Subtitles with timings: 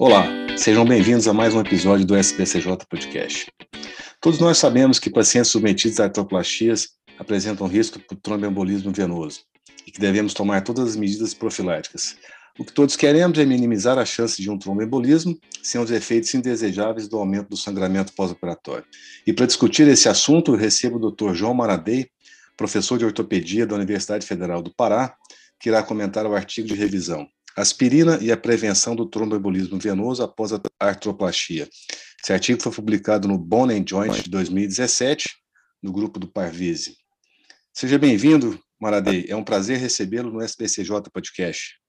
[0.00, 3.52] Olá, sejam bem-vindos a mais um episódio do SBCJ Podcast.
[4.20, 9.40] Todos nós sabemos que pacientes submetidos a artroplastias apresentam risco por tromboembolismo venoso
[9.84, 12.16] e que devemos tomar todas as medidas profiláticas.
[12.56, 17.08] O que todos queremos é minimizar a chance de um tromboembolismo sem os efeitos indesejáveis
[17.08, 18.84] do aumento do sangramento pós-operatório.
[19.26, 21.34] E para discutir esse assunto, eu recebo o Dr.
[21.34, 22.08] João Maradei,
[22.56, 25.16] professor de ortopedia da Universidade Federal do Pará,
[25.58, 27.26] que irá comentar o artigo de revisão
[27.58, 31.68] Aspirina e a prevenção do tromboembolismo venoso após a artroplastia.
[32.22, 35.28] Esse artigo foi publicado no Bone and Joint de 2017,
[35.82, 36.96] no grupo do Parvise.
[37.72, 39.26] Seja bem-vindo, Maradei.
[39.28, 41.80] É um prazer recebê-lo no SBCJ Podcast.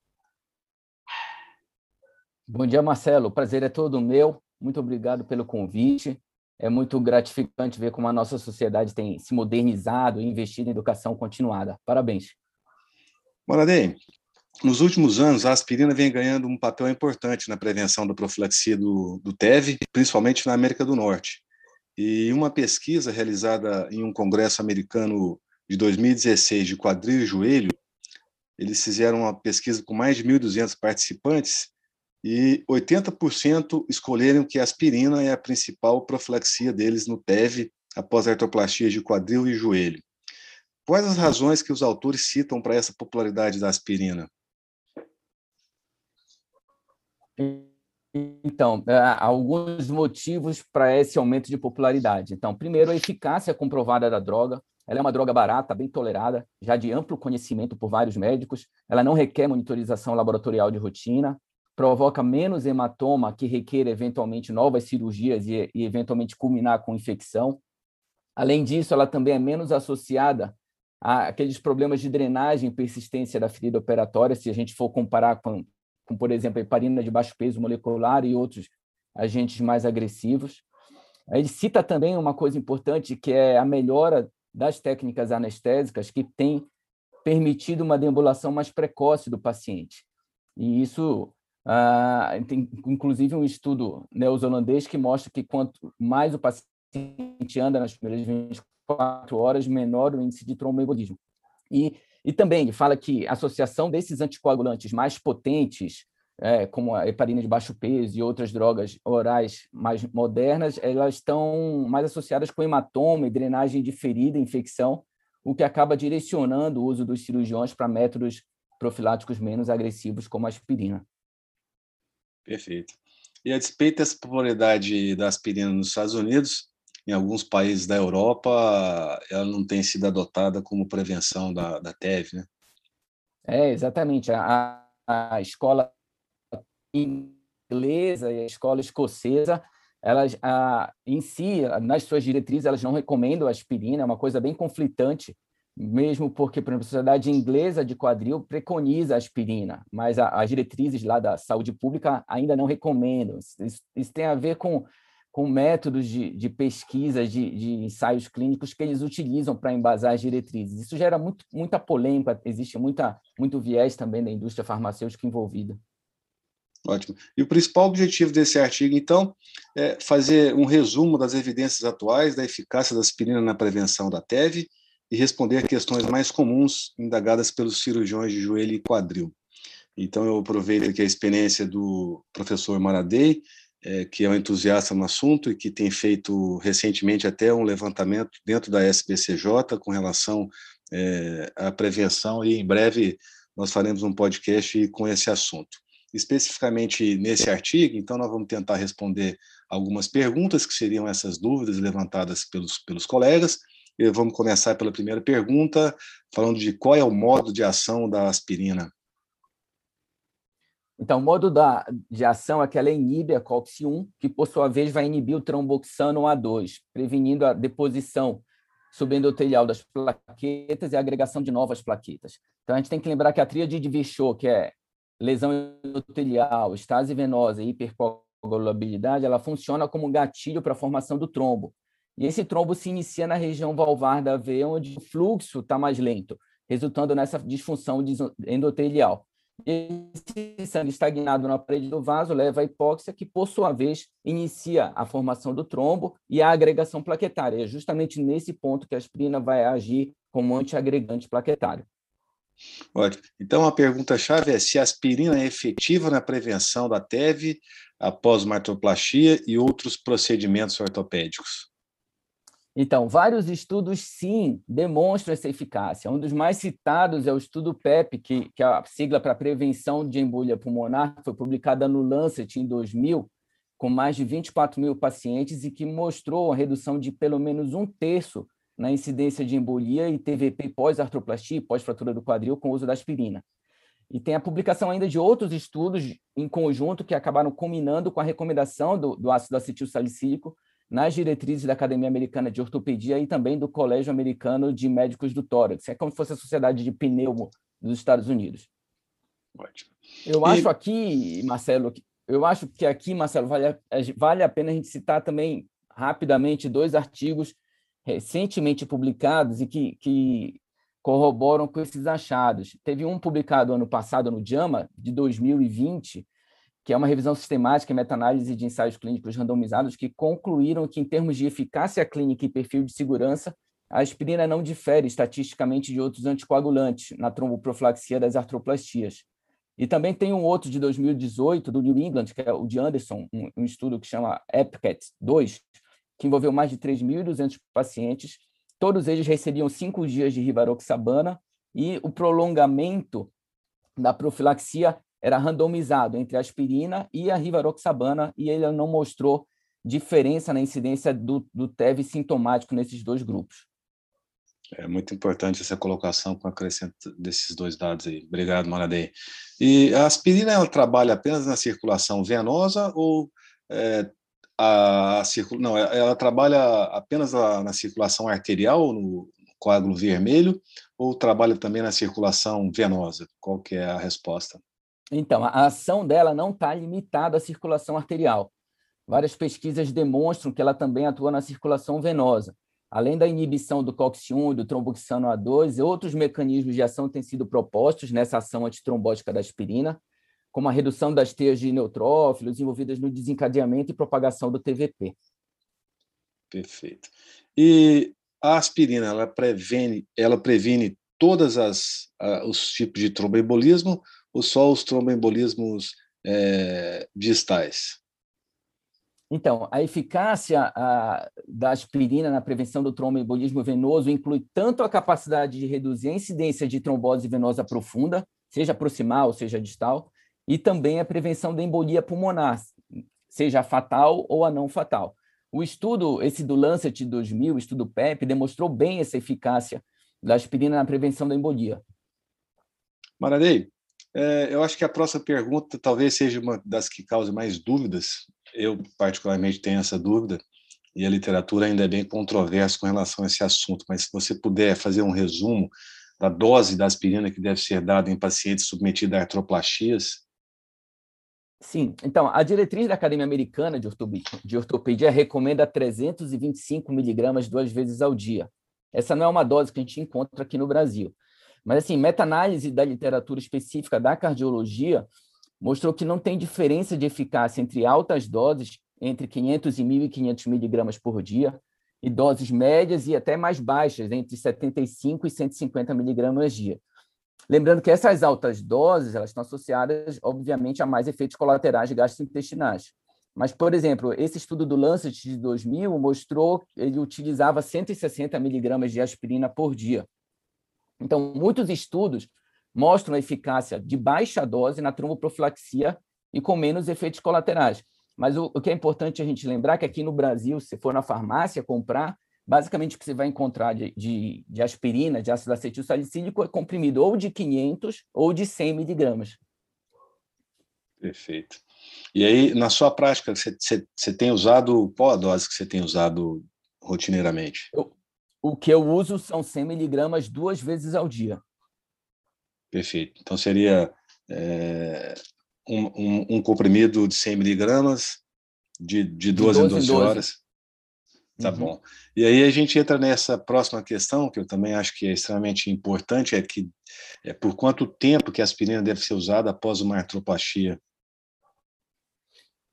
[2.47, 3.27] Bom dia, Marcelo.
[3.27, 4.41] O prazer é todo meu.
[4.59, 6.19] Muito obrigado pelo convite.
[6.57, 11.15] É muito gratificante ver como a nossa sociedade tem se modernizado e investido em educação
[11.15, 11.79] continuada.
[11.85, 12.33] Parabéns.
[13.47, 13.95] Maradei,
[14.63, 19.19] nos últimos anos, a aspirina vem ganhando um papel importante na prevenção da profilaxia do,
[19.23, 21.41] do TEV, principalmente na América do Norte.
[21.97, 27.69] E uma pesquisa realizada em um congresso americano de 2016 de quadril e joelho,
[28.57, 31.69] eles fizeram uma pesquisa com mais de 1.200 participantes
[32.21, 38.91] e 80% escolheram que a aspirina é a principal profilaxia deles no TEV após artroplastias
[38.91, 40.03] de quadril e joelho.
[40.85, 44.29] Quais as razões que os autores citam para essa popularidade da aspirina?
[48.13, 52.33] Então, é, alguns motivos para esse aumento de popularidade.
[52.33, 54.61] Então, primeiro, a eficácia comprovada da droga.
[54.87, 58.67] Ela é uma droga barata, bem tolerada, já de amplo conhecimento por vários médicos.
[58.89, 61.39] Ela não requer monitorização laboratorial de rotina,
[61.75, 67.61] provoca menos hematoma, que requer eventualmente novas cirurgias e, e eventualmente culminar com infecção.
[68.35, 70.55] Além disso, ela também é menos associada
[70.99, 75.63] aqueles problemas de drenagem e persistência da ferida operatória, se a gente for comparar com
[76.09, 78.67] como por exemplo heparina de baixo peso molecular e outros
[79.15, 80.63] agentes mais agressivos.
[81.31, 86.65] Ele cita também uma coisa importante, que é a melhora das técnicas anestésicas que tem
[87.23, 90.03] permitido uma deambulação mais precoce do paciente.
[90.57, 91.31] E isso
[91.63, 97.95] ah, tem inclusive um estudo neozelandês que mostra que quanto mais o paciente anda nas
[97.95, 101.19] primeiras 24 horas, menor o índice de tromboembolismo.
[101.69, 106.05] E e também ele fala que a associação desses anticoagulantes mais potentes,
[106.41, 111.85] é, como a heparina de baixo peso e outras drogas orais mais modernas, elas estão
[111.87, 115.03] mais associadas com hematoma e drenagem de ferida, infecção,
[115.43, 118.43] o que acaba direcionando o uso dos cirurgiões para métodos
[118.77, 121.05] profiláticos menos agressivos, como a aspirina.
[122.43, 122.93] Perfeito.
[123.43, 126.67] E a despeito dessa popularidade da aspirina nos Estados Unidos,
[127.07, 132.29] em alguns países da Europa, ela não tem sido adotada como prevenção da, da TEV,
[132.33, 132.43] né?
[133.47, 134.31] É, exatamente.
[134.31, 135.91] A, a escola
[136.93, 139.63] inglesa e a escola escocesa,
[140.01, 144.39] elas, a, em si, nas suas diretrizes, elas não recomendam a aspirina, é uma coisa
[144.39, 145.35] bem conflitante,
[145.75, 150.49] mesmo porque, por exemplo, a Sociedade Inglesa de Quadril preconiza a aspirina, mas a, as
[150.49, 153.39] diretrizes lá da saúde pública ainda não recomendam.
[153.39, 154.85] Isso, isso tem a ver com
[155.31, 160.21] com métodos de, de pesquisa, de, de, ensaios clínicos que eles utilizam para embasar as
[160.21, 160.81] diretrizes.
[160.81, 165.77] Isso gera muito, muita polêmica, existe muita, muito viés também da indústria farmacêutica envolvida.
[166.87, 167.15] Ótimo.
[167.37, 169.35] E o principal objetivo desse artigo, então,
[169.75, 174.67] é fazer um resumo das evidências atuais da eficácia da aspirina na prevenção da TEV
[175.11, 179.33] e responder questões mais comuns indagadas pelos cirurgiões de joelho e quadril.
[179.97, 183.41] Então, eu aproveito aqui a experiência do professor Maradei
[183.83, 188.31] é, que é um entusiasta no assunto e que tem feito recentemente até um levantamento
[188.45, 190.49] dentro da SBCJ com relação
[190.91, 193.17] é, à prevenção e em breve
[193.55, 195.77] nós faremos um podcast com esse assunto.
[196.13, 199.37] Especificamente nesse artigo, então nós vamos tentar responder
[199.69, 203.59] algumas perguntas que seriam essas dúvidas levantadas pelos, pelos colegas.
[203.97, 205.95] E vamos começar pela primeira pergunta,
[206.33, 208.91] falando de qual é o modo de ação da aspirina.
[210.99, 214.67] Então, o modo da, de ação é que ela inibe a COX-1, que por sua
[214.67, 218.41] vez vai inibir o tromboxano A2, prevenindo a deposição
[218.91, 222.39] subendotelial das plaquetas e a agregação de novas plaquetas.
[222.63, 224.73] Então, a gente tem que lembrar que a tríade de Vichot, que é
[225.21, 231.73] lesão endotelial, estase venosa e hipercoagulabilidade, ela funciona como gatilho para a formação do trombo.
[232.17, 235.97] E esse trombo se inicia na região valvar da veia, onde o fluxo está mais
[235.97, 236.37] lento,
[236.67, 238.03] resultando nessa disfunção
[238.45, 239.25] endotelial.
[239.65, 244.91] Esse sangue estagnado na parede do vaso leva à hipóxia, que, por sua vez, inicia
[244.95, 247.63] a formação do trombo e a agregação plaquetária.
[247.63, 251.85] É justamente nesse ponto que a aspirina vai agir como antiagregante plaquetário.
[252.93, 253.23] Ótimo.
[253.39, 257.57] Então, a pergunta-chave é se a aspirina é efetiva na prevenção da TEV
[257.99, 261.68] após uma artroplastia e outros procedimentos ortopédicos.
[262.81, 266.09] Então, vários estudos, sim, demonstram essa eficácia.
[266.09, 270.07] Um dos mais citados é o estudo PEP, que, que é a sigla para prevenção
[270.07, 273.29] de embolia pulmonar, que foi publicada no Lancet em 2000,
[273.77, 277.85] com mais de 24 mil pacientes e que mostrou a redução de pelo menos um
[277.85, 278.47] terço
[278.77, 282.93] na incidência de embolia e TVP pós-artroplastia e pós-fratura do quadril com o uso da
[282.93, 283.43] aspirina.
[284.09, 288.23] E tem a publicação ainda de outros estudos em conjunto que acabaram combinando com a
[288.23, 290.55] recomendação do, do ácido acetil salicílico
[290.89, 295.43] nas diretrizes da Academia Americana de Ortopedia e também do Colégio Americano de Médicos do
[295.43, 295.87] Tórax.
[295.87, 297.51] É como se fosse a Sociedade de Pneumo
[297.81, 298.67] dos Estados Unidos.
[299.57, 299.91] Ótimo.
[300.25, 300.45] Eu e...
[300.45, 301.93] acho aqui, Marcelo,
[302.27, 303.79] eu acho que aqui, Marcelo, vale a,
[304.17, 307.53] vale a pena a gente citar também rapidamente dois artigos
[308.05, 310.61] recentemente publicados e que, que
[311.01, 312.77] corroboram com esses achados.
[312.83, 316.25] Teve um publicado ano passado no JAMA, de 2020,
[316.89, 321.05] que é uma revisão sistemática e meta-análise de ensaios clínicos randomizados que concluíram que, em
[321.05, 323.55] termos de eficácia clínica e perfil de segurança,
[323.91, 329.23] a aspirina não difere estatisticamente de outros anticoagulantes na tromboprofilaxia das artroplastias.
[329.77, 333.27] E também tem um outro de 2018, do New England, que é o de Anderson,
[333.31, 335.61] um, um estudo que chama EPCAT 2,
[336.17, 338.39] que envolveu mais de 3.200 pacientes.
[338.79, 341.39] Todos eles recebiam cinco dias de rivaroxabana
[341.75, 343.31] e o prolongamento
[343.95, 349.47] da profilaxia era randomizado entre aspirina e a rivaroxabana e ele não mostrou
[349.83, 353.67] diferença na incidência do, do TEV sintomático nesses dois grupos.
[354.75, 358.23] É muito importante essa colocação com acrescento desses dois dados aí.
[358.27, 359.11] Obrigado, Maradei.
[359.59, 363.31] E a aspirina ela trabalha apenas na circulação venosa ou
[363.71, 364.09] é,
[364.57, 365.23] a, a
[365.57, 369.27] não, ela trabalha apenas na, na circulação arterial, no
[369.57, 370.61] coágulo vermelho,
[370.97, 373.27] ou trabalha também na circulação venosa?
[373.39, 374.59] Qual que é a resposta?
[375.11, 378.51] Então, a ação dela não está limitada à circulação arterial.
[379.07, 382.55] Várias pesquisas demonstram que ela também atua na circulação venosa.
[382.91, 387.45] Além da inibição do COX-1 e do tromboxano A2, outros mecanismos de ação têm sido
[387.45, 389.99] propostos nessa ação antitrombótica da aspirina,
[390.51, 395.15] como a redução das teias de neutrófilos envolvidas no desencadeamento e propagação do TVP.
[396.49, 397.09] Perfeito.
[397.55, 404.01] E a aspirina, ela previne, ela previne todas as uh, os tipos de tromboembolismo
[404.33, 405.95] ou só os tromboembolismos
[406.25, 407.99] é, distais?
[409.31, 415.59] Então, a eficácia a, da aspirina na prevenção do tromboembolismo venoso inclui tanto a capacidade
[415.59, 420.11] de reduzir a incidência de trombose venosa profunda, seja proximal, seja distal,
[420.47, 422.59] e também a prevenção da embolia pulmonar,
[423.29, 425.15] seja fatal ou a não fatal.
[425.51, 429.83] O estudo, esse do Lancet 2000, o estudo PEP, demonstrou bem essa eficácia
[430.21, 431.81] da aspirina na prevenção da embolia.
[433.19, 433.71] Maradei,
[434.49, 438.25] eu acho que a próxima pergunta talvez seja uma das que cause mais dúvidas.
[438.53, 440.39] Eu, particularmente, tenho essa dúvida,
[440.95, 444.35] e a literatura ainda é bem controversa com relação a esse assunto, mas se você
[444.35, 445.69] puder fazer um resumo
[446.19, 450.27] da dose da aspirina que deve ser dada em pacientes submetidos a artroplastias.
[451.61, 457.71] Sim, então, a diretriz da Academia Americana de Ortopedia, de Ortopedia recomenda 325 miligramas duas
[457.71, 458.49] vezes ao dia.
[458.91, 461.15] Essa não é uma dose que a gente encontra aqui no Brasil.
[461.63, 465.05] Mas, assim, meta-análise da literatura específica da cardiologia
[465.59, 470.97] mostrou que não tem diferença de eficácia entre altas doses, entre 500 e 1.500 miligramas
[470.97, 471.59] por dia,
[472.01, 476.79] e doses médias e até mais baixas, entre 75 e 150 miligramas dia.
[477.49, 482.93] Lembrando que essas altas doses elas estão associadas, obviamente, a mais efeitos colaterais gastrointestinais.
[483.35, 488.91] Mas, por exemplo, esse estudo do Lancet de 2000 mostrou que ele utilizava 160 miligramas
[488.91, 490.05] de aspirina por dia.
[490.99, 492.27] Então, muitos estudos
[492.73, 495.97] mostram a eficácia de baixa dose na tromboprofilaxia
[496.33, 497.83] e com menos efeitos colaterais.
[498.15, 500.77] Mas o, o, que é importante a gente lembrar é que aqui no Brasil, se
[500.77, 505.31] for na farmácia comprar, basicamente o que você vai encontrar de, de, de aspirina, de
[505.31, 509.37] ácido acetil salicílico, é comprimido ou de 500 ou de 100 miligramas.
[510.99, 511.57] Perfeito.
[512.13, 515.65] E aí, na sua prática, você, você, você tem usado, qual a dose que você
[515.65, 516.43] tem usado
[516.81, 517.69] rotineiramente?
[517.73, 517.95] Eu,
[518.41, 521.41] o que eu uso são 100 miligramas duas vezes ao dia.
[522.71, 523.21] Perfeito.
[523.21, 523.91] Então seria
[524.29, 525.13] é,
[525.67, 528.19] um, um, um, comprimido de 100 miligramas
[528.79, 529.91] de, de 12, de 12 em 12, 12.
[529.91, 530.39] horas.
[531.39, 531.57] Tá uhum.
[531.57, 531.81] bom.
[532.15, 535.71] E aí a gente entra nessa próxima questão, que eu também acho que é extremamente
[535.71, 536.69] importante, é que
[537.23, 540.79] é por quanto tempo que a aspirina deve ser usada após uma artroplastia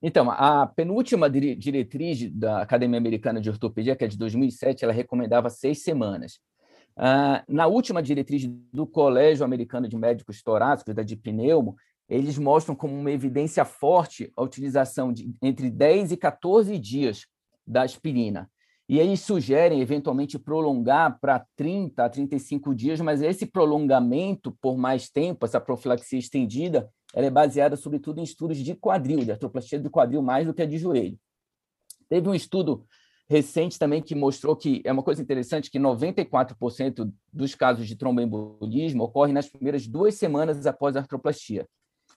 [0.07, 5.51] então, a penúltima diretriz da Academia Americana de Ortopedia, que é de 2007, ela recomendava
[5.51, 6.39] seis semanas.
[6.97, 11.75] Uh, na última diretriz do Colégio Americano de Médicos Torácicos, da DIPNEUMO,
[12.09, 17.27] eles mostram como uma evidência forte a utilização de entre 10 e 14 dias
[17.67, 18.49] da aspirina.
[18.89, 25.11] E eles sugerem, eventualmente, prolongar para 30 a 35 dias, mas esse prolongamento por mais
[25.11, 29.91] tempo, essa profilaxia estendida, ela é baseada, sobretudo, em estudos de quadril, de artroplastia do
[29.91, 31.19] quadril, mais do que a de joelho.
[32.11, 32.87] Teve um estudo
[33.27, 39.03] recente também que mostrou que é uma coisa interessante que 94% dos casos de tromboembolismo
[39.03, 41.67] ocorrem nas primeiras duas semanas após a artroplastia,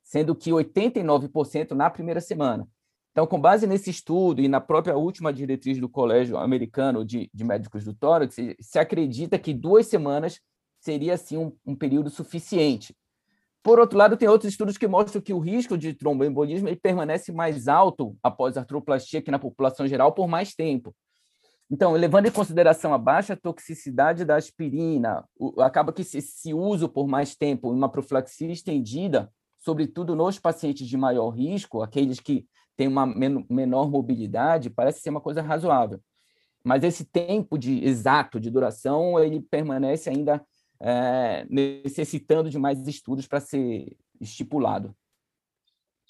[0.04, 2.68] sendo que 89% na primeira semana.
[3.12, 7.44] Então, com base nesse estudo e na própria última diretriz do Colégio Americano de, de
[7.46, 10.42] Médicos do Tórax, se acredita que duas semanas
[10.80, 12.94] seria, assim, um, um, período suficiente.
[13.62, 17.32] Por outro lado, tem outros estudos que mostram que o risco de tromboembolismo ele permanece
[17.32, 20.96] mais alto após a artroplastia que na população geral por mais tempo.
[21.72, 27.08] Então, levando em consideração a baixa toxicidade da aspirina, o, acaba que esse uso por
[27.08, 33.06] mais tempo, uma profilaxia estendida, sobretudo nos pacientes de maior risco, aqueles que tem uma
[33.06, 36.00] menor mobilidade, parece ser uma coisa razoável.
[36.64, 40.44] Mas esse tempo de exato de duração, ele permanece ainda
[40.82, 44.96] é, necessitando de mais estudos para ser estipulado.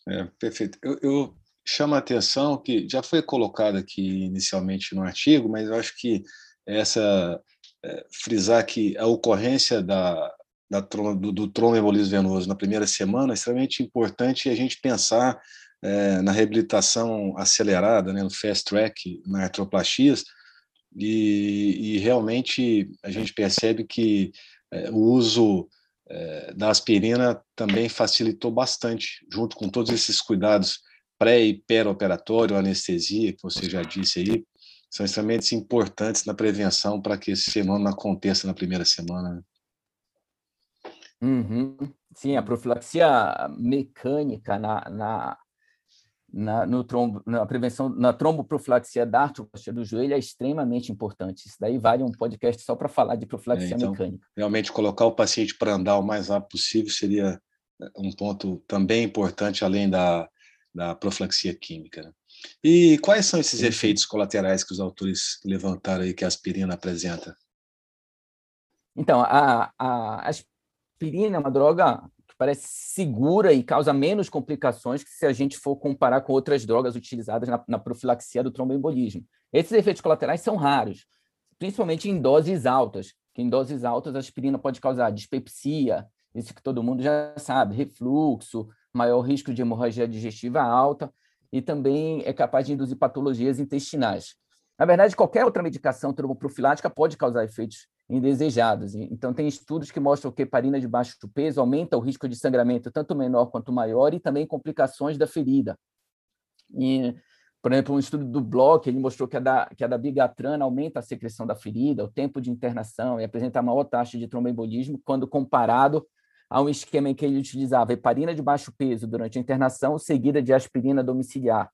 [0.08, 0.78] É, perfeito.
[0.82, 5.76] Eu, eu chamo a atenção que já foi colocado aqui inicialmente no artigo, mas eu
[5.76, 6.24] acho que
[6.66, 7.40] essa
[7.84, 10.34] é, frisar que a ocorrência da,
[10.70, 15.40] da do, do tromboembolismo venoso na primeira semana é extremamente importante a gente pensar
[15.82, 20.24] é, na reabilitação acelerada, né, no fast track, na artroplastias,
[20.96, 24.32] e, e realmente a gente percebe que
[24.72, 25.68] é, o uso
[26.08, 30.80] é, da aspirina também facilitou bastante, junto com todos esses cuidados
[31.18, 34.46] pré e operatório anestesia, que você já disse aí,
[34.90, 39.36] são extremamente importantes na prevenção para que esse fenômeno aconteça na primeira semana.
[39.36, 39.42] Né?
[41.22, 41.78] Uhum.
[42.16, 45.38] Sim, a profilaxia mecânica na, na
[46.32, 51.48] na, no trombo, na prevenção, na tromboprofilaxia da artroplastia do joelho é extremamente importante.
[51.48, 54.28] Isso daí vale um podcast só para falar de profilaxia é, então, mecânica.
[54.38, 57.42] Realmente, colocar o paciente para andar o mais rápido possível seria
[57.82, 60.30] é, um ponto também importante, além da,
[60.74, 62.04] da profilaxia química.
[62.04, 62.12] Né?
[62.64, 63.68] E quais são esses Sim.
[63.68, 67.36] efeitos colaterais que os autores levantaram aí que a aspirina apresenta?
[68.96, 72.02] Então, a, a aspirina é uma droga
[72.39, 76.96] parece segura e causa menos complicações que se a gente for comparar com outras drogas
[76.96, 79.25] utilizadas na, na profilaxia do tromboembolismo.
[79.51, 81.05] Esses efeitos colaterais são raros,
[81.60, 86.63] principalmente em doses altas, que em doses altas a aspirina pode causar dispepsia, isso que
[86.63, 91.13] todo mundo já sabe, refluxo, maior risco de hemorragia digestiva alta
[91.51, 94.36] e também é capaz de induzir patologias intestinais.
[94.77, 98.96] Na verdade, qualquer outra medicação tromboprofilática pode causar efeitos indesejados.
[98.96, 102.92] Então, tem estudos que mostram que heparina de baixo peso aumenta o risco de sangramento
[102.92, 105.78] tanto menor quanto maior e também complicações da ferida.
[106.74, 107.16] E,
[107.62, 110.66] por exemplo, um estudo do Bloch, ele mostrou que a da, que a da bigatrana
[110.66, 115.00] aumenta a secreção da ferida, o tempo de internação e apresenta maior taxa de tromboembolismo
[115.06, 116.06] quando comparado
[116.50, 120.42] a um esquema em que ele utilizava heparina de baixo peso durante a internação, seguida
[120.42, 121.70] de aspirina domiciliar.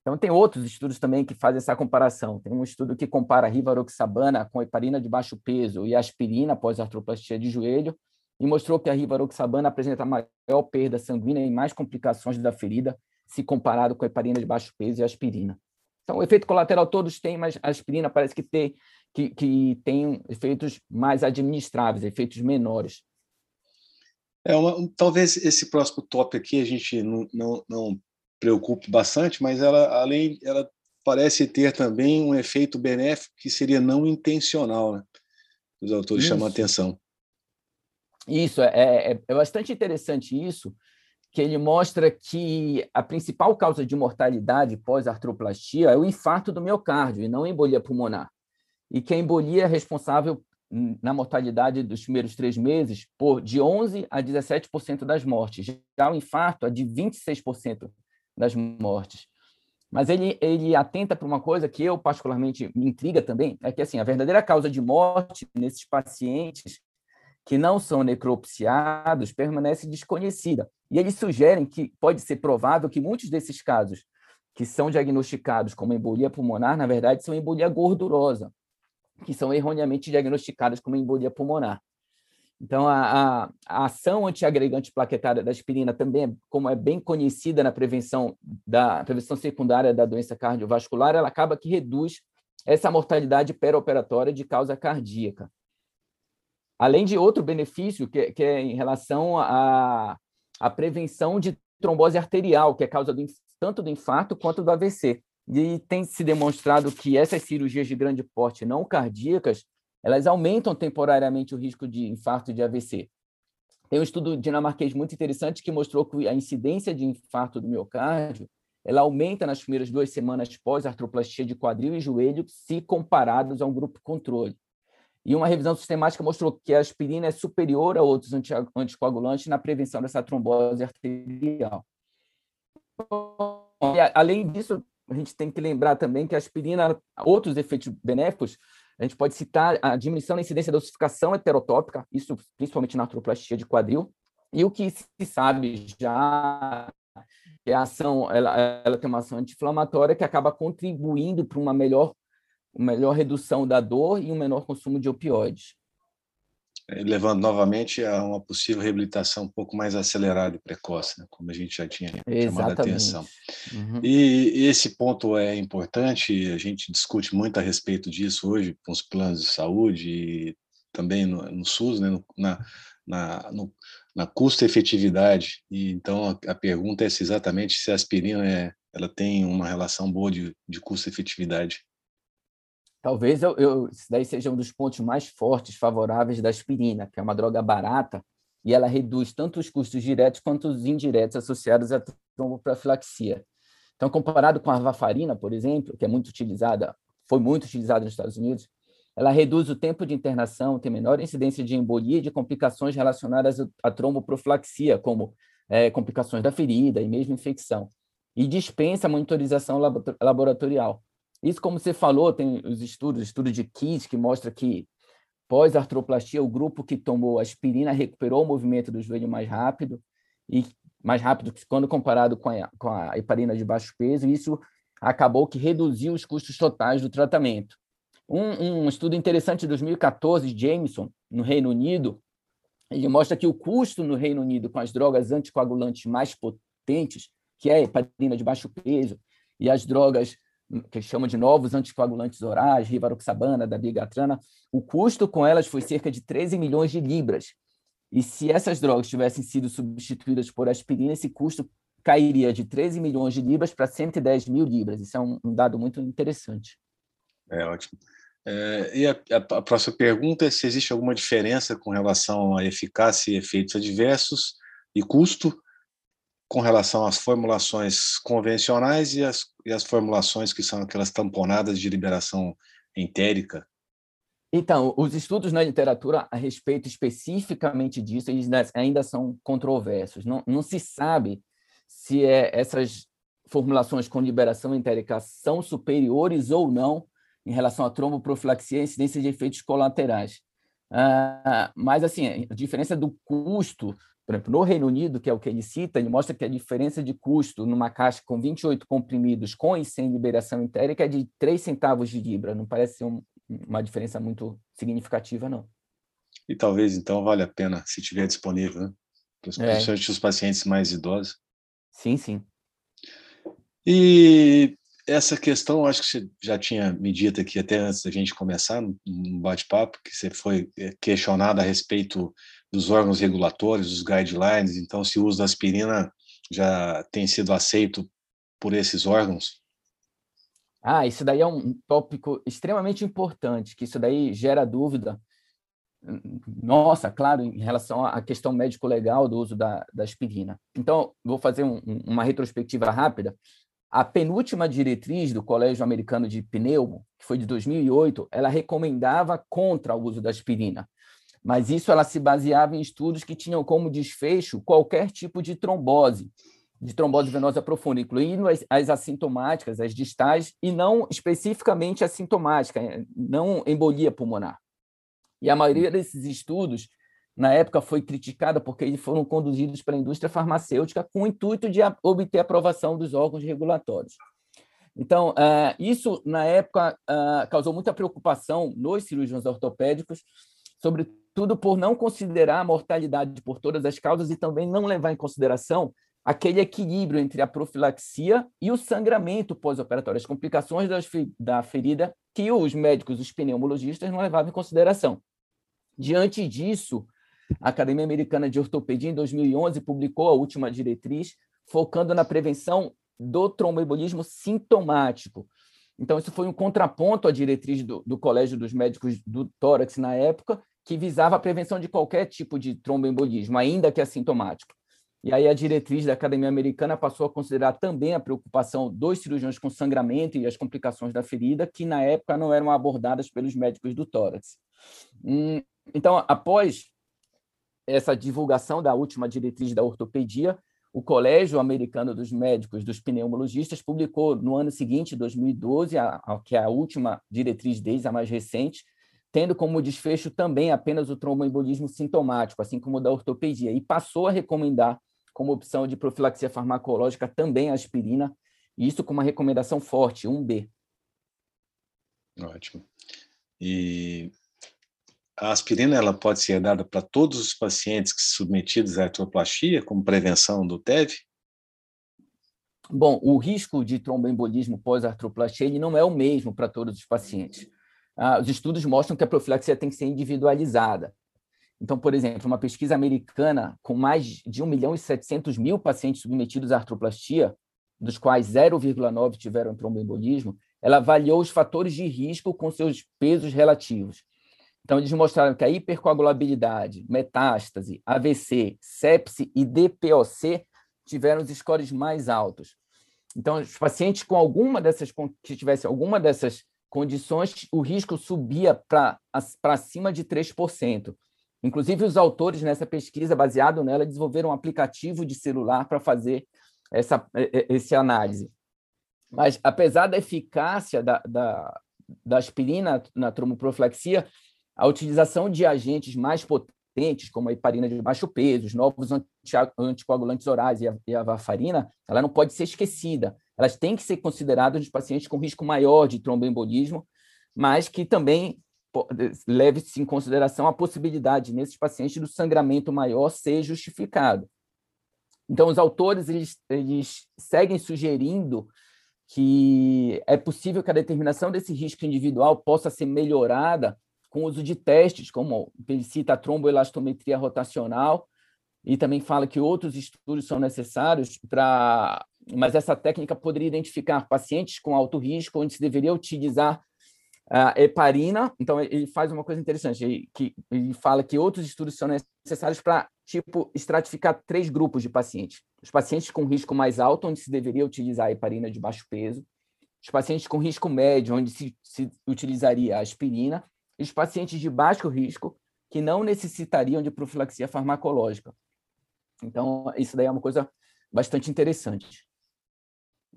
[0.00, 2.40] Então, tem outros estudos também que fazem essa comparação.
[2.40, 7.38] Tem um estudo que compara rivaroxabana com heparina de baixo peso e aspirina após artroplastia
[7.38, 7.96] de joelho
[8.40, 13.42] e mostrou que a rivaroxabana apresenta maior perda sanguínea e mais complicações da ferida se
[13.42, 15.58] comparado com a heparina de baixo peso e aspirina.
[16.04, 18.74] Então, o efeito colateral todos têm, mas a aspirina parece que tem,
[19.12, 23.02] que, que tem efeitos mais administráveis, efeitos menores.
[24.42, 28.00] É uma, talvez esse próximo tópico aqui a gente não, não, não
[28.40, 30.68] preocupe bastante, mas ela, além, ela
[31.04, 35.02] parece ter também um efeito benéfico que seria não intencional, né?
[35.80, 36.32] Os autores isso.
[36.32, 36.98] chamam a atenção.
[38.26, 40.74] Isso, é, é, é bastante interessante isso,
[41.32, 47.24] que ele mostra que a principal causa de mortalidade pós-artroplastia é o infarto do miocárdio
[47.24, 48.30] e não a embolia pulmonar.
[48.90, 54.06] E que a embolia é responsável na mortalidade dos primeiros três meses por de 11%
[54.10, 55.66] a 17% das mortes.
[55.98, 57.90] Já o infarto é de 26%
[58.38, 59.26] das mortes.
[59.90, 63.82] Mas ele, ele atenta para uma coisa que eu particularmente me intriga também, é que
[63.82, 66.80] assim, a verdadeira causa de morte nesses pacientes
[67.44, 70.70] que não são necropsiados permanece desconhecida.
[70.90, 74.04] E eles sugerem que pode ser provável que muitos desses casos
[74.54, 78.52] que são diagnosticados como embolia pulmonar, na verdade, são embolia gordurosa,
[79.24, 81.80] que são erroneamente diagnosticadas como embolia pulmonar.
[82.60, 87.70] Então, a, a, a, ação antiagregante plaquetária da aspirina também, como é bem conhecida na
[87.70, 88.36] prevenção
[88.66, 92.20] da prevenção secundária da doença cardiovascular, ela acaba que reduz
[92.66, 95.50] essa mortalidade perioperatória de causa cardíaca.
[96.78, 100.16] além de outro benefício, que, que é em relação à,
[100.60, 103.24] à prevenção de trombose arterial, que é causa do,
[103.58, 105.22] tanto do infarto quanto do AVC.
[105.48, 109.64] E tem se demonstrado que essas cirurgias de grande porte não cardíacas,
[110.02, 113.08] elas aumentam temporariamente o risco de infarto de AVC.
[113.88, 118.48] Tem um estudo dinamarquês muito interessante que mostrou que a incidência de infarto do miocárdio
[118.84, 123.72] ela aumenta nas primeiras duas semanas pós-artroplastia de quadril e joelho, se comparados a um
[123.72, 124.56] grupo controle.
[125.24, 130.00] E uma revisão sistemática mostrou que a aspirina é superior a outros anticoagulantes na prevenção
[130.00, 131.84] dessa trombose arterial.
[134.14, 138.58] Além disso, a gente tem que lembrar também que a aspirina, outros efeitos benéficos,
[138.98, 143.56] a gente pode citar a diminuição da incidência da ossificação heterotópica, isso principalmente na artroplastia
[143.56, 144.12] de quadril,
[144.52, 146.92] e o que se sabe já
[147.64, 152.14] que a ação ela, ela tem uma ação anti-inflamatória que acaba contribuindo para uma melhor,
[152.74, 155.77] uma melhor redução da dor e um menor consumo de opioides.
[156.90, 161.26] É, levando novamente a uma possível reabilitação um pouco mais acelerada e precoce, né?
[161.28, 162.54] como a gente já tinha Exatamente.
[162.54, 163.26] chamado a atenção.
[163.74, 164.00] Uhum.
[164.02, 169.02] E esse ponto é importante, a gente discute muito a respeito disso hoje com os
[169.02, 170.56] planos de saúde e
[170.90, 172.08] também no, no SUS, né?
[172.08, 172.58] no, na,
[173.06, 173.70] na, no,
[174.16, 175.62] na custo-efetividade.
[175.70, 180.10] E então a, a, pergunta é exatamente se a aspirina é, ela tem uma relação
[180.10, 181.84] boa de, de custo-efetividade.
[183.08, 187.18] Talvez eu, eu, isso daí seja um dos pontos mais fortes favoráveis da aspirina, que
[187.18, 188.22] é uma droga barata
[188.62, 192.04] e ela reduz tanto os custos diretos quanto os indiretos associados à
[192.36, 193.46] tromboprofilaxia.
[193.96, 196.94] Então, comparado com a varfarina, por exemplo, que é muito utilizada,
[197.26, 198.68] foi muito utilizada nos Estados Unidos,
[199.16, 203.56] ela reduz o tempo de internação, tem menor incidência de embolia e de complicações relacionadas
[203.82, 205.32] à tromboprofilaxia, como
[205.66, 207.90] é, complicações da ferida e mesmo infecção,
[208.36, 209.78] e dispensa monitorização
[210.20, 211.02] laboratorial.
[211.42, 214.88] Isso, como você falou, tem os estudos, estudo de Kiss, que mostra que
[215.48, 220.00] pós-artroplastia, o grupo que tomou aspirina recuperou o movimento do joelho mais rápido,
[220.48, 220.64] e
[221.02, 224.58] mais rápido que quando comparado com a, com a heparina de baixo peso, e isso
[225.00, 227.76] acabou que reduziu os custos totais do tratamento.
[228.28, 232.20] Um, um estudo interessante de 2014, Jameson, no Reino Unido,
[232.90, 237.70] ele mostra que o custo no Reino Unido com as drogas anticoagulantes mais potentes, que
[237.70, 239.18] é a heparina de baixo peso,
[239.60, 240.36] e as drogas
[240.90, 244.38] que chamam de novos anticoagulantes orais, rivaroxabana, dabigatrana,
[244.70, 247.54] o custo com elas foi cerca de 13 milhões de libras.
[248.12, 251.68] E se essas drogas tivessem sido substituídas por aspirina, esse custo
[252.02, 255.00] cairia de 13 milhões de libras para 110 mil libras.
[255.00, 256.78] Isso é um, um dado muito interessante.
[257.50, 257.98] É ótimo.
[258.46, 263.30] É, e a, a, próxima pergunta é se existe alguma diferença com relação à eficácia
[263.30, 264.54] e efeitos adversos
[264.94, 265.54] e custo
[266.48, 271.90] com relação às formulações convencionais e as, e as formulações que são aquelas tamponadas de
[271.90, 272.56] liberação
[272.96, 273.66] entérica?
[274.50, 278.30] Então, os estudos na literatura a respeito especificamente disso
[278.74, 280.24] ainda são controversos.
[280.24, 281.42] Não, não se sabe
[281.86, 283.06] se é, essas
[283.46, 287.06] formulações com liberação entérica são superiores ou não
[287.44, 290.40] em relação à tromboprofilaxia e incidência de efeitos colaterais.
[290.90, 293.94] Ah, mas, assim, a diferença do custo,
[294.28, 296.48] por exemplo, no Reino Unido, que é o que ele cita, ele mostra que a
[296.48, 301.26] diferença de custo numa caixa com 28 comprimidos com e sem liberação entérica é de
[301.38, 302.54] 3 centavos de libra.
[302.54, 305.66] Não parece ser um, uma diferença muito significativa, não.
[306.46, 308.92] E talvez, então, vale a pena, se tiver disponível, né?
[309.40, 309.94] Principalmente é.
[309.94, 311.38] os pacientes mais idosos.
[311.90, 312.44] Sim, sim.
[313.86, 318.34] E essa questão, acho que você já tinha me dito aqui até antes da gente
[318.34, 322.34] começar no bate-papo, que você foi eh, questionado a respeito
[322.72, 326.12] dos órgãos regulatórios, dos guidelines, então se o uso da aspirina
[326.50, 328.08] já tem sido aceito
[328.60, 329.62] por esses órgãos?
[330.82, 335.20] Ah, isso daí é um tópico extremamente importante, que isso daí gera dúvida.
[336.62, 340.58] Nossa, claro, em relação à questão médico-legal do uso da, da aspirina.
[340.76, 343.34] Então, vou fazer um, uma retrospectiva rápida.
[343.90, 349.94] A penúltima diretriz do Colégio Americano de Pneumo, que foi de 2008, ela recomendava contra
[349.94, 350.88] o uso da aspirina.
[351.44, 356.30] Mas isso ela se baseava em estudos que tinham como desfecho qualquer tipo de trombose,
[356.80, 362.80] de trombose venosa profunda, incluindo as, as assintomáticas, as distais, e não especificamente assintomática,
[363.16, 364.58] não embolia pulmonar.
[365.40, 366.88] E a maioria desses estudos
[367.36, 371.80] na época foi criticada porque eles foram conduzidos pela indústria farmacêutica com o intuito de
[372.02, 374.14] obter aprovação dos órgãos regulatórios.
[374.96, 380.24] Então, uh, isso, na época, uh, causou muita preocupação nos cirurgiões ortopédicos,
[380.82, 381.16] sobretudo
[381.56, 385.92] por não considerar a mortalidade por todas as causas e também não levar em consideração
[386.24, 390.88] aquele equilíbrio entre a profilaxia e o sangramento pós-operatório, as complicações
[391.38, 395.22] da ferida que os médicos, os pneumologistas, não levavam em consideração.
[395.96, 397.06] Diante disso,
[397.60, 401.34] a Academia Americana de Ortopedia, em 2011, publicou a última diretriz,
[401.66, 405.48] focando na prevenção do tromboembolismo sintomático.
[405.98, 410.14] Então, isso foi um contraponto à diretriz do, do Colégio dos Médicos do Tórax na
[410.14, 414.72] época, que visava a prevenção de qualquer tipo de tromboembolismo, ainda que assintomático.
[415.22, 419.58] E aí a diretriz da Academia Americana passou a considerar também a preocupação dos cirurgiões
[419.58, 423.94] com sangramento e as complicações da ferida, que na época não eram abordadas pelos médicos
[423.94, 424.56] do tórax.
[425.22, 425.60] Hum,
[425.94, 426.86] então, após
[427.86, 430.56] essa divulgação da última diretriz da ortopedia,
[430.90, 436.56] o Colégio Americano dos Médicos dos Pneumologistas publicou no ano seguinte, 2012, a, a, que
[436.56, 438.86] é a última diretriz deles, a mais recente,
[439.30, 444.26] tendo como desfecho também apenas o tromboembolismo sintomático, assim como o da ortopedia, e passou
[444.26, 445.00] a recomendar
[445.32, 448.34] como opção de profilaxia farmacológica também a aspirina,
[448.76, 450.68] e isso com uma recomendação forte, 1B.
[452.40, 452.84] Ótimo.
[453.60, 454.30] E
[455.36, 460.04] a aspirina ela pode ser dada para todos os pacientes que submetidos à artroplastia como
[460.04, 461.12] prevenção do TEV?
[462.90, 467.68] Bom, o risco de tromboembolismo pós-artroplastia ele não é o mesmo para todos os pacientes.
[468.18, 471.14] Ah, os estudos mostram que a profilaxia tem que ser individualizada.
[471.80, 476.22] Então, por exemplo, uma pesquisa americana com mais de 1 milhão e 700 mil pacientes
[476.22, 477.54] submetidos à artroplastia,
[478.00, 484.24] dos quais 0,9 tiveram tromboembolismo, ela avaliou os fatores de risco com seus pesos relativos.
[484.84, 490.64] Então, eles mostraram que a hipercoagulabilidade, metástase, AVC, sepse e DPOC
[491.04, 492.76] tiveram os scores mais altos.
[493.36, 499.18] Então, os pacientes com alguma dessas, que tivessem alguma dessas condições, o risco subia para
[499.62, 501.14] acima de 3%.
[501.62, 506.46] Inclusive, os autores nessa pesquisa, baseado nela, desenvolveram um aplicativo de celular para fazer
[506.92, 507.26] essa,
[507.68, 508.50] essa análise.
[509.30, 511.80] Mas, apesar da eficácia da, da,
[512.24, 514.26] da aspirina na tromboprofilaxia,
[514.76, 519.10] a utilização de agentes mais potentes, como a heparina de baixo peso, os novos
[519.76, 524.02] anticoagulantes orais e a, e a varfarina, ela não pode ser esquecida elas têm que
[524.02, 527.06] ser consideradas nos pacientes com risco maior de tromboembolismo,
[527.54, 528.58] mas que também
[529.46, 534.48] leve-se em consideração a possibilidade nesses pacientes do sangramento maior ser justificado.
[535.48, 538.68] Então, os autores eles, eles seguem sugerindo
[539.28, 543.98] que é possível que a determinação desse risco individual possa ser melhorada
[544.30, 548.28] com o uso de testes, como ele cita a tromboelastometria rotacional,
[548.84, 554.78] e também fala que outros estudos são necessários para mas essa técnica poderia identificar pacientes
[554.78, 556.82] com alto risco, onde se deveria utilizar
[557.50, 558.52] a heparina.
[558.60, 562.80] Então, ele faz uma coisa interessante, ele, que, ele fala que outros estudos são necessários
[562.80, 565.62] para, tipo, estratificar três grupos de pacientes.
[565.82, 569.44] Os pacientes com risco mais alto, onde se deveria utilizar a heparina de baixo peso,
[570.02, 573.64] os pacientes com risco médio, onde se, se utilizaria a aspirina,
[573.98, 575.58] e os pacientes de baixo risco,
[575.90, 578.54] que não necessitariam de profilaxia farmacológica.
[579.42, 580.68] Então, isso daí é uma coisa
[581.10, 582.27] bastante interessante.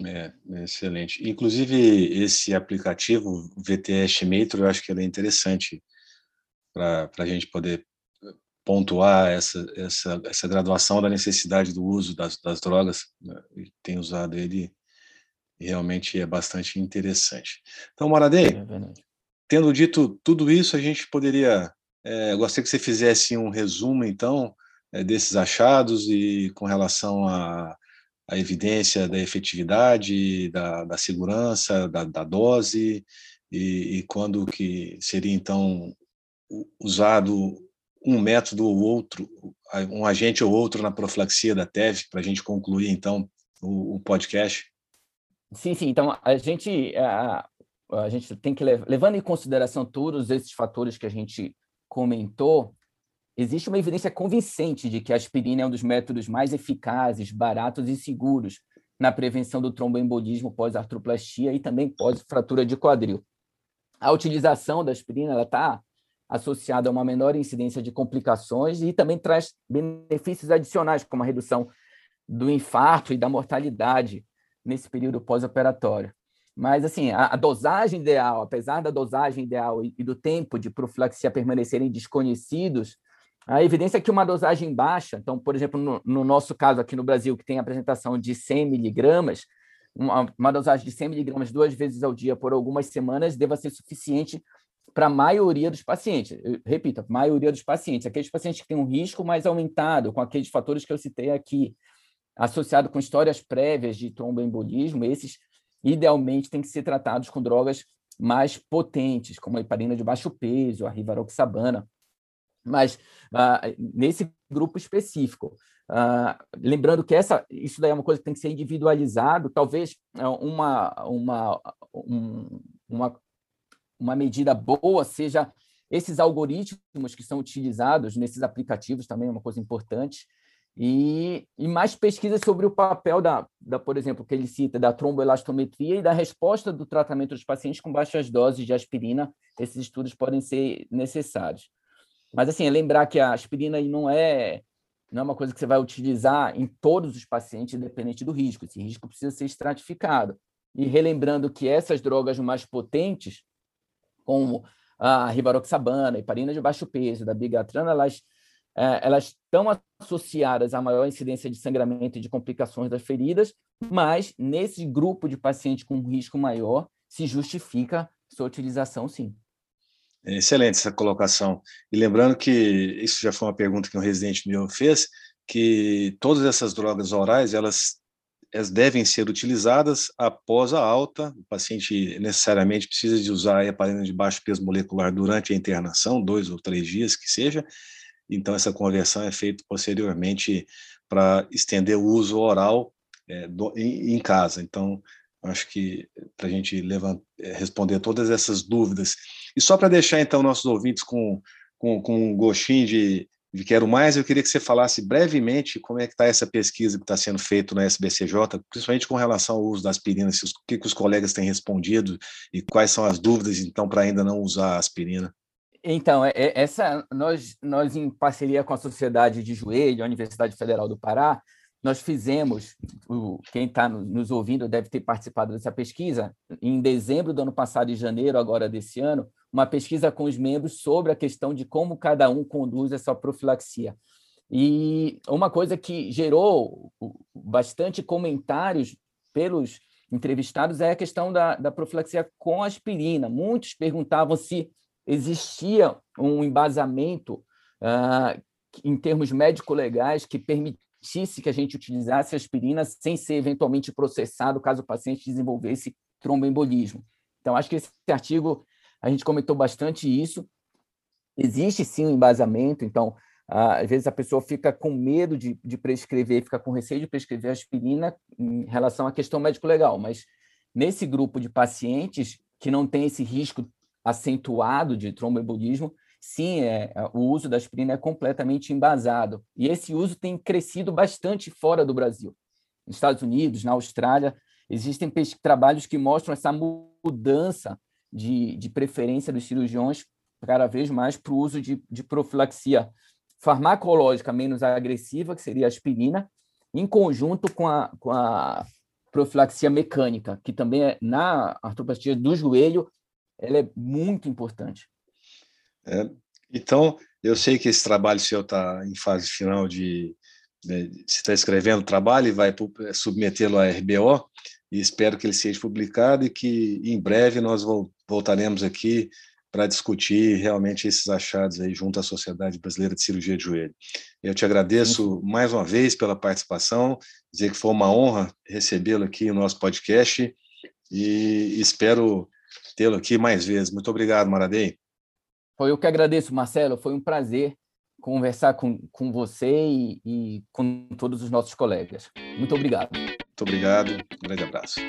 [0.05, 1.27] É, é, excelente.
[1.27, 5.83] Inclusive, esse aplicativo VTS Metro, eu acho que ele é interessante
[6.73, 7.85] para a gente poder
[8.23, 13.07] eh, pontuar essa, essa, essa graduação da necessidade do uso das, das drogas.
[13.21, 13.35] Né?
[13.83, 14.73] Tem usado ele
[15.59, 17.61] realmente é bastante interessante.
[17.93, 18.65] Então, Maradei, é
[19.47, 21.71] tendo dito tudo isso, a gente poderia.
[22.03, 24.55] É, gostaria que você fizesse um resumo, então,
[24.91, 27.77] é, desses achados e com relação a
[28.31, 33.05] a evidência da efetividade, da, da segurança, da, da dose,
[33.51, 35.93] e, e, quando que seria, então,
[36.79, 37.57] usado
[38.05, 39.29] um método ou outro,
[39.89, 43.29] um agente ou outro na profilaxia da TEV, para a gente concluir, então,
[43.61, 44.71] o, o, podcast?
[45.53, 45.89] Sim, sim.
[45.89, 47.45] Então, a gente, a,
[47.91, 51.53] a gente tem que, levando em consideração todos esses fatores que a gente
[51.89, 52.73] comentou,
[53.37, 57.87] existe uma evidência convincente de que a aspirina é um dos métodos mais eficazes, baratos
[57.89, 58.61] e seguros
[58.99, 63.25] na prevenção do tromboembolismo pós-artroplastia e também pós-fratura de quadril.
[63.99, 65.81] A utilização da aspirina está
[66.29, 71.67] associada a uma menor incidência de complicações e também traz benefícios adicionais, como a redução
[72.27, 74.25] do infarto e da mortalidade
[74.63, 76.13] nesse período pós-operatório.
[76.55, 80.69] Mas, assim, a, a, dosagem ideal, apesar da dosagem ideal e, e do tempo de
[80.69, 82.97] profilaxia permanecerem desconhecidos,
[83.47, 86.95] a evidência é que uma dosagem baixa, então, por exemplo, no, no nosso caso aqui
[86.95, 89.45] no Brasil, que tem apresentação de 100 miligramas,
[89.95, 93.71] uma, uma dosagem de 100 miligramas duas vezes ao dia por algumas semanas deva ser
[93.71, 94.41] suficiente
[94.93, 96.37] para a maioria dos pacientes.
[96.43, 100.21] Eu, repito, a maioria dos pacientes, aqueles pacientes que têm um risco mais aumentado, com
[100.21, 101.75] aqueles fatores que eu citei aqui,
[102.35, 105.37] associado com histórias prévias de tromboembolismo, esses
[105.83, 107.85] idealmente têm que ser tratados com drogas
[108.19, 111.87] mais potentes, como a heparina de baixo peso, a rivaroxabana,
[112.63, 112.95] Mas
[113.33, 115.55] uh, nesse grupo específico,
[115.89, 119.97] Uh, lembrando que essa, isso daí é uma coisa que tem que ser individualizado, talvez
[120.15, 121.61] é, uma, uma,
[121.93, 123.19] um, uma,
[123.99, 125.51] uma medida boa seja
[125.91, 130.25] esses algoritmos que são utilizados nesses aplicativos também é uma coisa importante,
[130.77, 134.93] e, e mais pesquisas sobre o papel da, da, por exemplo, que ele cita, da
[134.93, 139.33] tromboelastometria e da resposta do tratamento dos pacientes com baixas doses de aspirina.
[139.59, 141.69] Esses estudos podem ser necessários.
[142.33, 144.61] Mas, assim, é lembrar que a aspirina não é
[145.11, 148.63] não é uma coisa que você vai utilizar em todos os pacientes, independente do risco.
[148.63, 150.39] Esse risco precisa ser estratificado.
[150.73, 153.43] E relembrando que essas drogas mais potentes,
[154.23, 154.63] como
[154.97, 158.23] a rivaroxabana, heparina de baixo peso, da bigatrana, elas
[158.75, 159.67] é, elas estão
[159.99, 163.53] associadas à maior incidência de sangramento e de complicações das feridas,
[163.89, 169.35] mas nesse grupo de pacientes com risco maior se justifica sua utilização, sim.
[170.25, 171.61] É excelente essa colocação.
[171.91, 175.07] E lembrando que isso já foi uma pergunta que um residente meu fez,
[175.47, 177.95] que todas essas drogas orais, elas,
[178.53, 181.33] elas devem ser utilizadas após a alta.
[181.35, 186.21] O paciente necessariamente precisa de usar a heparina de baixo peso molecular durante a internação,
[186.21, 187.65] dois ou três dias que seja.
[188.29, 190.65] Então, essa conversão é feita posteriormente
[191.09, 192.93] para estender o uso oral
[193.27, 194.61] é, do, em, em casa.
[194.61, 195.01] Então,
[195.43, 196.07] acho que
[196.37, 199.15] para a gente levantar, é, responder todas essas dúvidas.
[199.55, 201.41] E só para deixar, então, nossos ouvintes com,
[201.77, 205.99] com, com um gostinho de, de quero mais, eu queria que você falasse brevemente como
[205.99, 209.63] é que está essa pesquisa que está sendo feita no SBCJ, principalmente com relação ao
[209.63, 212.17] uso da aspirina, o que, que os colegas têm respondido
[212.53, 215.33] e quais são as dúvidas, então, para ainda não usar a aspirina.
[215.83, 220.55] Então, é, é, essa nós, nós, em parceria com a Sociedade de Joelho, a Universidade
[220.55, 221.41] Federal do Pará,
[221.83, 222.75] nós fizemos,
[223.51, 227.95] quem está nos ouvindo deve ter participado dessa pesquisa, em dezembro do ano passado e
[227.95, 232.29] janeiro agora desse ano, uma pesquisa com os membros sobre a questão de como cada
[232.29, 233.95] um conduz essa profilaxia.
[234.49, 236.91] E uma coisa que gerou
[237.33, 238.95] bastante comentários
[239.33, 239.79] pelos
[240.11, 243.29] entrevistados é a questão da, da profilaxia com aspirina.
[243.29, 244.69] Muitos perguntavam se
[245.07, 247.35] existia um embasamento
[247.81, 248.41] uh,
[248.83, 254.81] em termos médico-legais que permitisse que a gente utilizasse aspirina sem ser eventualmente processado caso
[254.81, 257.03] o paciente desenvolvesse tromboembolismo.
[257.39, 258.65] Então, acho que esse artigo,
[259.01, 260.47] a gente comentou bastante isso.
[261.37, 263.15] Existe sim um embasamento, então,
[263.47, 267.51] às vezes a pessoa fica com medo de, de prescrever, fica com receio de prescrever
[267.51, 270.25] aspirina em relação à questão médico-legal, mas
[270.73, 273.67] nesse grupo de pacientes que não tem esse risco
[274.03, 279.43] acentuado de tromboembolismo, sim, é, o uso da aspirina é completamente embasado.
[279.57, 282.35] E esse uso tem crescido bastante fora do Brasil.
[282.85, 284.35] Nos Estados Unidos, na Austrália,
[284.69, 285.11] existem
[285.41, 287.79] trabalhos que mostram essa mudança
[288.11, 290.05] de, de preferência dos cirurgiões
[290.45, 292.89] cada vez mais para o uso de, de profilaxia
[293.39, 296.29] farmacológica menos agressiva, que seria a aspirina,
[296.73, 298.65] em conjunto com a, com a
[299.11, 302.91] profilaxia mecânica, que também é na artropatia do joelho,
[303.37, 304.87] ela é muito importante.
[305.85, 306.09] É,
[306.53, 310.15] então, eu sei que esse trabalho seu está em fase final de,
[310.63, 314.29] de você está escrevendo o trabalho e vai é, submetê-lo à RBO
[314.71, 317.63] e espero que ele seja publicado e que em breve nós
[318.07, 319.09] voltaremos aqui
[319.51, 323.75] para discutir realmente esses achados aí junto à Sociedade Brasileira de Cirurgia de Joelho.
[324.23, 325.29] Eu te agradeço Sim.
[325.29, 326.97] mais uma vez pela participação,
[327.33, 330.33] dizer que foi uma honra recebê-lo aqui no nosso podcast
[330.89, 332.29] e espero
[332.77, 333.71] tê-lo aqui mais vezes.
[333.71, 334.77] Muito obrigado, Maradei.
[335.57, 336.77] Foi eu que agradeço, Marcelo.
[336.77, 337.53] Foi um prazer
[337.99, 342.09] conversar com, com você e, e com todos os nossos colegas.
[342.37, 343.10] Muito obrigado.
[343.41, 343.93] Muito obrigado.
[343.93, 344.79] Um grande abraço.